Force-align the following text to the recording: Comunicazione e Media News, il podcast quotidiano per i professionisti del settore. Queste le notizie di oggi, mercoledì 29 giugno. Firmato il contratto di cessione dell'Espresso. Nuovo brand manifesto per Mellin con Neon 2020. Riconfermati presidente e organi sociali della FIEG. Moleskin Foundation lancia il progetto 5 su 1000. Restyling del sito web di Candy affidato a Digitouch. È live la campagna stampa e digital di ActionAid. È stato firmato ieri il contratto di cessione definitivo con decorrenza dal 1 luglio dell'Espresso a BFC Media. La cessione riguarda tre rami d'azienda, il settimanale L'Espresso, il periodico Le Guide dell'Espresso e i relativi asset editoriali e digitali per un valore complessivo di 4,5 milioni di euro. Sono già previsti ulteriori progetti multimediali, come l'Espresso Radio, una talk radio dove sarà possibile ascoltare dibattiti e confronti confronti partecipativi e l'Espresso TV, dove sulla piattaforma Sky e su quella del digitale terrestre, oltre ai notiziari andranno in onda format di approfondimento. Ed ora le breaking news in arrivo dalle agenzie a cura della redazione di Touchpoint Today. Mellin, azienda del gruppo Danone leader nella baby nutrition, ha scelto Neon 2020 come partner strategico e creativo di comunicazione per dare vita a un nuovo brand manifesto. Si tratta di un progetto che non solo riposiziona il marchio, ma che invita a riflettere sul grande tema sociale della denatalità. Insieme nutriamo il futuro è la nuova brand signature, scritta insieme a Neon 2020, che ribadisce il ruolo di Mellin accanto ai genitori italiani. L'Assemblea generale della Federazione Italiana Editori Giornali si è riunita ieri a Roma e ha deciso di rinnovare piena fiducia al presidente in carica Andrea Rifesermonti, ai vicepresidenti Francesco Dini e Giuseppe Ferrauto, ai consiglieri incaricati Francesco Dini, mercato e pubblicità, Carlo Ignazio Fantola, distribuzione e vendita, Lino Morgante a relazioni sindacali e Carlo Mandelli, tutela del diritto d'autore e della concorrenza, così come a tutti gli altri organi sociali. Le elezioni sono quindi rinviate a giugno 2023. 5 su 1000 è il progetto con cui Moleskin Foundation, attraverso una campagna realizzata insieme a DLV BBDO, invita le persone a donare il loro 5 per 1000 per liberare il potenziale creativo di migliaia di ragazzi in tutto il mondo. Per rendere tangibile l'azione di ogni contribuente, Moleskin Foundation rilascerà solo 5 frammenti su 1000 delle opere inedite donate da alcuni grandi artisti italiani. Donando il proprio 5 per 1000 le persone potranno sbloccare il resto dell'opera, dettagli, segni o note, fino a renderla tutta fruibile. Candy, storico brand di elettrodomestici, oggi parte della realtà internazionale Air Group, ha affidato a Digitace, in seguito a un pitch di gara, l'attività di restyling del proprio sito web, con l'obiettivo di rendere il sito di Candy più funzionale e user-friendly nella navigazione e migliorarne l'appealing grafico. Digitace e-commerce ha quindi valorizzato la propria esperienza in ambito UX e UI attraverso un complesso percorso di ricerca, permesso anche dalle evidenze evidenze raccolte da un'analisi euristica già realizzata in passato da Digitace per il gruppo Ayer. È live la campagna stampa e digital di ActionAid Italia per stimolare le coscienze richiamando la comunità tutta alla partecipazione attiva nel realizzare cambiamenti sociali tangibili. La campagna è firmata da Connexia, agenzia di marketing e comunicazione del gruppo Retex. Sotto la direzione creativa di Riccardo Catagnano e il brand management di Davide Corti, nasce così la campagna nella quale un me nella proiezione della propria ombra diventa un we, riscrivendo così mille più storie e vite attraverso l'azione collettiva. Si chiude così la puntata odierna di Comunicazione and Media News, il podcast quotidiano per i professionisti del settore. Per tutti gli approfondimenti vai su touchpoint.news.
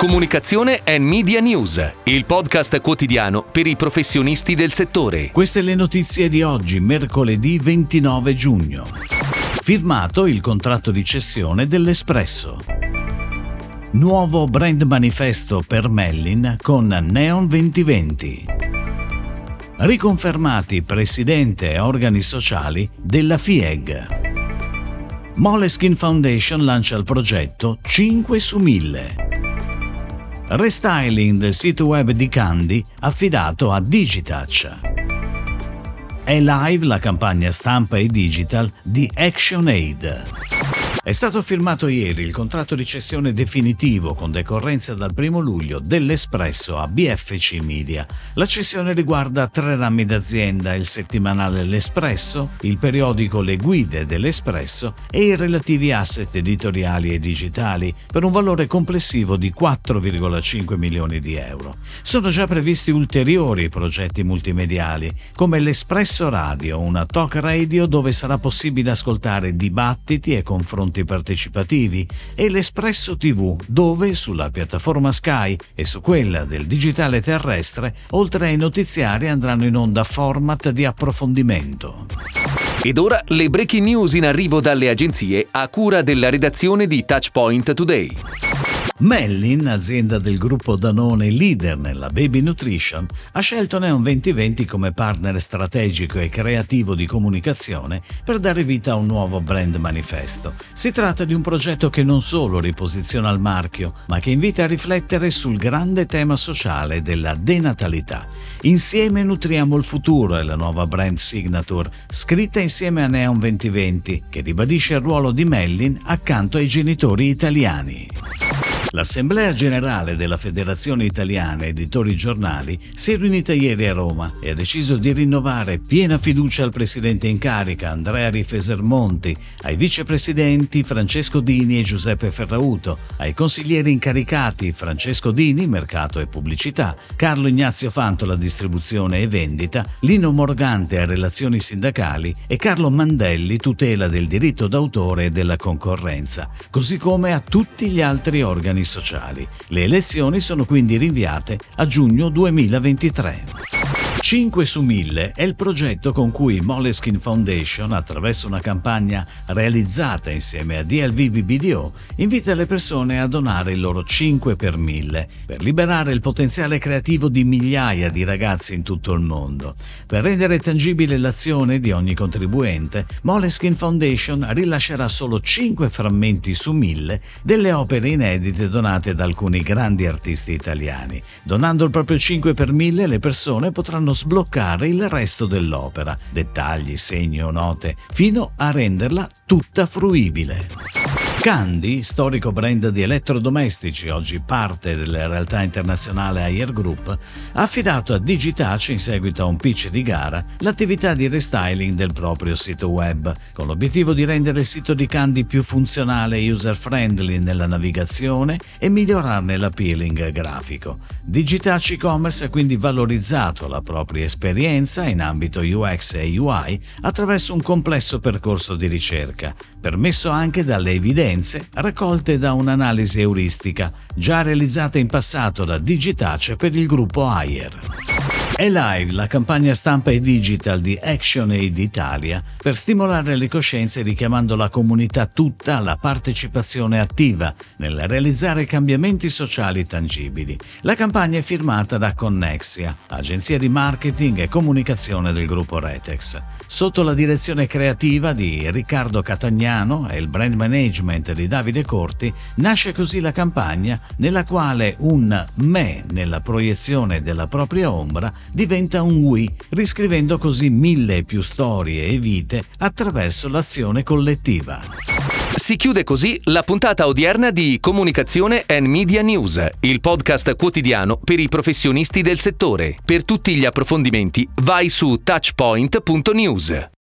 Comunicazione 0.00 0.80
e 0.82 0.98
Media 0.98 1.40
News, 1.40 1.92
il 2.04 2.24
podcast 2.24 2.80
quotidiano 2.80 3.42
per 3.42 3.66
i 3.66 3.76
professionisti 3.76 4.54
del 4.54 4.72
settore. 4.72 5.30
Queste 5.30 5.60
le 5.60 5.74
notizie 5.74 6.30
di 6.30 6.40
oggi, 6.42 6.80
mercoledì 6.80 7.58
29 7.58 8.32
giugno. 8.32 8.86
Firmato 9.62 10.24
il 10.24 10.40
contratto 10.40 10.90
di 10.90 11.04
cessione 11.04 11.66
dell'Espresso. 11.66 12.56
Nuovo 13.90 14.46
brand 14.46 14.80
manifesto 14.84 15.62
per 15.66 15.90
Mellin 15.90 16.56
con 16.62 16.86
Neon 16.86 17.46
2020. 17.46 18.46
Riconfermati 19.80 20.80
presidente 20.80 21.72
e 21.72 21.78
organi 21.78 22.22
sociali 22.22 22.88
della 22.96 23.36
FIEG. 23.36 24.06
Moleskin 25.36 25.94
Foundation 25.94 26.64
lancia 26.64 26.96
il 26.96 27.04
progetto 27.04 27.76
5 27.82 28.38
su 28.38 28.56
1000. 28.56 29.29
Restyling 30.52 31.38
del 31.38 31.54
sito 31.54 31.86
web 31.86 32.10
di 32.10 32.28
Candy 32.28 32.82
affidato 33.02 33.70
a 33.70 33.80
Digitouch. 33.80 34.68
È 36.24 36.40
live 36.40 36.86
la 36.86 36.98
campagna 36.98 37.52
stampa 37.52 37.98
e 37.98 38.08
digital 38.08 38.68
di 38.82 39.08
ActionAid. 39.14 40.59
È 41.02 41.12
stato 41.12 41.40
firmato 41.40 41.88
ieri 41.88 42.22
il 42.22 42.30
contratto 42.30 42.74
di 42.74 42.84
cessione 42.84 43.32
definitivo 43.32 44.12
con 44.12 44.30
decorrenza 44.30 44.92
dal 44.92 45.14
1 45.16 45.38
luglio 45.38 45.78
dell'Espresso 45.78 46.76
a 46.76 46.86
BFC 46.86 47.56
Media. 47.62 48.06
La 48.34 48.44
cessione 48.44 48.92
riguarda 48.92 49.48
tre 49.48 49.76
rami 49.76 50.04
d'azienda, 50.04 50.74
il 50.74 50.84
settimanale 50.84 51.62
L'Espresso, 51.62 52.50
il 52.60 52.76
periodico 52.76 53.40
Le 53.40 53.56
Guide 53.56 54.04
dell'Espresso 54.04 54.92
e 55.10 55.22
i 55.22 55.36
relativi 55.36 55.90
asset 55.90 56.34
editoriali 56.34 57.14
e 57.14 57.18
digitali 57.18 57.94
per 58.12 58.24
un 58.24 58.30
valore 58.30 58.66
complessivo 58.66 59.38
di 59.38 59.54
4,5 59.58 60.76
milioni 60.76 61.18
di 61.18 61.34
euro. 61.34 61.76
Sono 62.02 62.28
già 62.28 62.46
previsti 62.46 62.90
ulteriori 62.90 63.70
progetti 63.70 64.22
multimediali, 64.22 65.10
come 65.34 65.60
l'Espresso 65.60 66.28
Radio, 66.28 66.78
una 66.78 67.06
talk 67.06 67.36
radio 67.36 67.86
dove 67.86 68.12
sarà 68.12 68.36
possibile 68.36 68.90
ascoltare 68.90 69.56
dibattiti 69.56 70.36
e 70.36 70.42
confronti 70.42 70.88
confronti 70.90 71.04
partecipativi 71.04 72.06
e 72.34 72.50
l'Espresso 72.50 73.16
TV, 73.16 73.56
dove 73.66 74.12
sulla 74.12 74.50
piattaforma 74.50 75.12
Sky 75.12 75.56
e 75.74 75.84
su 75.84 76.00
quella 76.00 76.44
del 76.44 76.66
digitale 76.66 77.22
terrestre, 77.22 77.94
oltre 78.10 78.48
ai 78.48 78.56
notiziari 78.56 79.28
andranno 79.28 79.64
in 79.64 79.76
onda 79.76 80.04
format 80.04 80.70
di 80.70 80.84
approfondimento. 80.84 82.06
Ed 82.82 82.98
ora 82.98 83.22
le 83.26 83.48
breaking 83.48 83.86
news 83.86 84.14
in 84.14 84.24
arrivo 84.24 84.60
dalle 84.60 84.88
agenzie 84.88 85.46
a 85.50 85.68
cura 85.68 86.02
della 86.02 86.28
redazione 86.28 86.86
di 86.86 87.04
Touchpoint 87.04 87.72
Today. 87.72 88.49
Mellin, 89.00 89.66
azienda 89.66 90.18
del 90.18 90.36
gruppo 90.36 90.76
Danone 90.76 91.30
leader 91.30 91.78
nella 91.78 92.08
baby 92.08 92.42
nutrition, 92.42 93.06
ha 93.32 93.40
scelto 93.40 93.78
Neon 93.78 94.02
2020 94.02 94.66
come 94.66 94.92
partner 94.92 95.40
strategico 95.40 96.18
e 96.18 96.28
creativo 96.28 96.94
di 96.94 97.06
comunicazione 97.06 98.02
per 98.22 98.38
dare 98.38 98.62
vita 98.62 98.92
a 98.92 98.96
un 98.96 99.06
nuovo 99.06 99.40
brand 99.40 99.76
manifesto. 99.76 100.52
Si 100.74 100.90
tratta 100.90 101.24
di 101.24 101.32
un 101.32 101.40
progetto 101.40 101.88
che 101.88 102.04
non 102.04 102.20
solo 102.20 102.60
riposiziona 102.60 103.30
il 103.30 103.40
marchio, 103.40 103.94
ma 104.08 104.18
che 104.18 104.32
invita 104.32 104.64
a 104.64 104.66
riflettere 104.66 105.30
sul 105.30 105.56
grande 105.56 106.04
tema 106.04 106.36
sociale 106.36 107.00
della 107.00 107.34
denatalità. 107.34 108.26
Insieme 108.62 109.22
nutriamo 109.22 109.76
il 109.76 109.84
futuro 109.84 110.36
è 110.36 110.42
la 110.42 110.56
nuova 110.56 110.84
brand 110.84 111.16
signature, 111.16 111.90
scritta 112.06 112.60
insieme 112.60 113.02
a 113.02 113.06
Neon 113.06 113.38
2020, 113.38 114.24
che 114.28 114.42
ribadisce 114.42 114.92
il 114.92 115.00
ruolo 115.00 115.30
di 115.30 115.46
Mellin 115.46 115.98
accanto 116.04 116.58
ai 116.58 116.66
genitori 116.66 117.28
italiani. 117.28 118.08
L'Assemblea 118.92 119.52
generale 119.52 120.16
della 120.16 120.36
Federazione 120.36 121.04
Italiana 121.04 121.64
Editori 121.64 122.16
Giornali 122.16 122.76
si 122.92 123.12
è 123.12 123.16
riunita 123.16 123.52
ieri 123.52 123.86
a 123.86 123.92
Roma 123.92 124.32
e 124.40 124.50
ha 124.50 124.54
deciso 124.54 124.96
di 124.96 125.12
rinnovare 125.12 125.78
piena 125.78 126.18
fiducia 126.18 126.64
al 126.64 126.72
presidente 126.72 127.28
in 127.28 127.38
carica 127.38 127.90
Andrea 127.90 128.30
Rifesermonti, 128.30 129.36
ai 129.62 129.76
vicepresidenti 129.76 130.82
Francesco 130.82 131.38
Dini 131.38 131.78
e 131.78 131.82
Giuseppe 131.82 132.32
Ferrauto, 132.32 132.98
ai 133.18 133.32
consiglieri 133.32 133.92
incaricati 133.92 134.72
Francesco 134.72 135.30
Dini, 135.30 135.68
mercato 135.68 136.18
e 136.18 136.26
pubblicità, 136.26 136.96
Carlo 137.14 137.46
Ignazio 137.46 137.90
Fantola, 137.90 138.34
distribuzione 138.34 139.20
e 139.20 139.28
vendita, 139.28 139.86
Lino 140.00 140.32
Morgante 140.32 140.98
a 140.98 141.06
relazioni 141.06 141.60
sindacali 141.60 142.34
e 142.48 142.56
Carlo 142.56 142.90
Mandelli, 142.90 143.56
tutela 143.56 144.08
del 144.08 144.26
diritto 144.26 144.66
d'autore 144.66 145.26
e 145.26 145.30
della 145.30 145.56
concorrenza, 145.56 146.50
così 146.70 146.98
come 146.98 147.32
a 147.32 147.38
tutti 147.38 147.88
gli 147.88 148.02
altri 148.02 148.42
organi 148.42 148.78
sociali. 148.84 149.46
Le 149.68 149.82
elezioni 149.84 150.40
sono 150.40 150.64
quindi 150.64 150.96
rinviate 150.96 151.58
a 151.76 151.86
giugno 151.86 152.28
2023. 152.28 153.79
5 154.30 154.64
su 154.64 154.82
1000 154.82 155.32
è 155.34 155.42
il 155.42 155.56
progetto 155.56 156.12
con 156.12 156.30
cui 156.30 156.60
Moleskin 156.60 157.18
Foundation, 157.18 157.92
attraverso 157.92 158.46
una 158.46 158.60
campagna 158.60 159.26
realizzata 159.46 160.30
insieme 160.30 160.78
a 160.78 160.84
DLV 160.84 161.30
BBDO, 161.30 161.92
invita 162.18 162.54
le 162.54 162.66
persone 162.66 163.20
a 163.20 163.26
donare 163.26 163.72
il 163.72 163.80
loro 163.80 164.04
5 164.04 164.54
per 164.54 164.76
1000 164.76 165.28
per 165.46 165.64
liberare 165.64 166.12
il 166.12 166.20
potenziale 166.20 166.78
creativo 166.78 167.28
di 167.28 167.42
migliaia 167.42 168.08
di 168.08 168.22
ragazzi 168.22 168.72
in 168.72 168.84
tutto 168.84 169.14
il 169.14 169.20
mondo. 169.20 169.74
Per 170.06 170.22
rendere 170.22 170.60
tangibile 170.60 171.18
l'azione 171.18 171.80
di 171.80 171.90
ogni 171.90 172.14
contribuente, 172.14 173.06
Moleskin 173.22 173.74
Foundation 173.74 174.46
rilascerà 174.50 175.08
solo 175.08 175.40
5 175.40 175.90
frammenti 175.90 176.54
su 176.54 176.70
1000 176.70 177.20
delle 177.42 177.72
opere 177.72 178.10
inedite 178.10 178.68
donate 178.68 179.12
da 179.12 179.24
alcuni 179.24 179.58
grandi 179.58 180.06
artisti 180.06 180.52
italiani. 180.52 181.20
Donando 181.42 181.84
il 181.84 181.90
proprio 181.90 182.16
5 182.16 182.54
per 182.54 182.72
1000 182.72 183.08
le 183.08 183.18
persone 183.18 183.72
potranno 183.72 184.18
sbloccare 184.20 184.86
il 184.86 185.08
resto 185.08 185.46
dell'opera, 185.46 186.16
dettagli, 186.30 186.94
segni 186.96 187.42
o 187.42 187.50
note, 187.50 187.96
fino 188.12 188.52
a 188.56 188.70
renderla 188.70 189.26
tutta 189.46 189.86
fruibile. 189.86 190.99
Candy, 191.40 192.02
storico 192.02 192.52
brand 192.52 192.88
di 192.88 193.00
elettrodomestici, 193.00 194.10
oggi 194.10 194.42
parte 194.44 194.94
della 194.94 195.26
realtà 195.26 195.62
internazionale 195.62 196.42
Air 196.42 196.70
Group, 196.70 197.08
ha 197.08 197.62
affidato 197.62 198.12
a 198.12 198.18
Digitace, 198.18 198.92
in 198.92 198.98
seguito 198.98 199.42
a 199.42 199.46
un 199.46 199.56
pitch 199.56 199.88
di 199.88 200.02
gara, 200.02 200.44
l'attività 200.58 201.14
di 201.14 201.28
restyling 201.28 201.94
del 201.94 202.12
proprio 202.12 202.54
sito 202.54 202.90
web, 202.90 203.34
con 203.54 203.66
l'obiettivo 203.66 204.12
di 204.12 204.26
rendere 204.26 204.60
il 204.60 204.66
sito 204.66 204.92
di 204.92 205.06
Candy 205.06 205.44
più 205.44 205.62
funzionale 205.62 206.36
e 206.36 206.50
user-friendly 206.50 207.38
nella 207.38 207.66
navigazione 207.66 208.58
e 208.78 208.90
migliorarne 208.90 209.56
l'appealing 209.56 210.32
grafico. 210.32 210.98
Digitace 211.22 211.94
e-commerce 211.94 212.44
ha 212.44 212.48
quindi 212.50 212.76
valorizzato 212.76 213.66
la 213.66 213.80
propria 213.80 214.24
esperienza 214.24 215.06
in 215.06 215.22
ambito 215.22 215.60
UX 215.60 216.16
e 216.16 216.38
UI 216.38 216.78
attraverso 217.00 217.54
un 217.54 217.62
complesso 217.62 218.20
percorso 218.20 218.76
di 218.76 218.88
ricerca, 218.88 219.54
permesso 219.80 220.28
anche 220.28 220.64
dalle 220.64 220.90
evidenze 220.90 221.28
evidenze 221.30 221.68
raccolte 221.74 222.38
da 222.38 222.52
un'analisi 222.52 223.20
euristica 223.20 223.92
già 224.14 224.42
realizzata 224.42 224.98
in 224.98 225.06
passato 225.06 225.64
da 225.64 225.78
Digitace 225.78 226.56
per 226.56 226.74
il 226.74 226.86
gruppo 226.86 227.26
Ayer. 227.26 228.09
È 228.60 228.68
live 228.68 229.12
la 229.12 229.26
campagna 229.26 229.72
stampa 229.72 230.10
e 230.10 230.20
digital 230.20 230.82
di 230.82 230.94
ActionAid 231.02 231.78
Italia 231.78 232.42
per 232.62 232.74
stimolare 232.74 233.34
le 233.34 233.48
coscienze 233.48 234.02
richiamando 234.02 234.54
la 234.54 234.68
comunità 234.68 235.24
tutta 235.24 235.78
alla 235.78 235.96
partecipazione 235.96 237.00
attiva 237.00 237.54
nel 237.78 238.06
realizzare 238.06 238.66
cambiamenti 238.66 239.30
sociali 239.30 239.86
tangibili. 239.86 240.58
La 240.82 240.94
campagna 240.94 241.38
è 241.38 241.42
firmata 241.42 241.96
da 241.96 242.12
Connexia, 242.12 242.94
agenzia 243.08 243.56
di 243.56 243.70
marketing 243.70 244.40
e 244.40 244.50
comunicazione 244.50 245.32
del 245.32 245.46
gruppo 245.46 245.78
Retex. 245.78 246.42
Sotto 246.66 247.02
la 247.02 247.14
direzione 247.14 247.64
creativa 247.64 248.34
di 248.34 248.70
Riccardo 248.70 249.22
Catagnano 249.22 250.06
e 250.10 250.18
il 250.18 250.28
brand 250.28 250.52
management 250.52 251.32
di 251.32 251.46
Davide 251.48 251.86
Corti, 251.86 252.30
nasce 252.56 252.92
così 252.92 253.20
la 253.20 253.32
campagna 253.32 253.98
nella 254.16 254.44
quale 254.44 254.96
un 254.98 255.46
me 255.54 256.04
nella 256.10 256.42
proiezione 256.42 257.22
della 257.22 257.46
propria 257.46 257.90
ombra 257.90 258.30
diventa 258.52 259.02
un 259.02 259.22
we, 259.24 259.46
riscrivendo 259.70 260.38
così 260.38 260.70
mille 260.70 261.24
più 261.24 261.42
storie 261.42 262.06
e 262.06 262.18
vite 262.18 262.62
attraverso 262.78 263.48
l'azione 263.48 264.02
collettiva. 264.02 264.80
Si 265.54 265.76
chiude 265.76 266.04
così 266.04 266.40
la 266.44 266.62
puntata 266.62 267.06
odierna 267.06 267.50
di 267.50 267.78
Comunicazione 267.80 268.64
and 268.66 268.86
Media 268.86 269.22
News, 269.22 269.64
il 269.80 270.00
podcast 270.00 270.56
quotidiano 270.56 271.16
per 271.16 271.38
i 271.38 271.48
professionisti 271.48 272.22
del 272.22 272.38
settore. 272.38 272.96
Per 273.04 273.24
tutti 273.24 273.54
gli 273.54 273.64
approfondimenti 273.64 274.48
vai 274.62 274.88
su 274.88 275.20
touchpoint.news. 275.22 276.90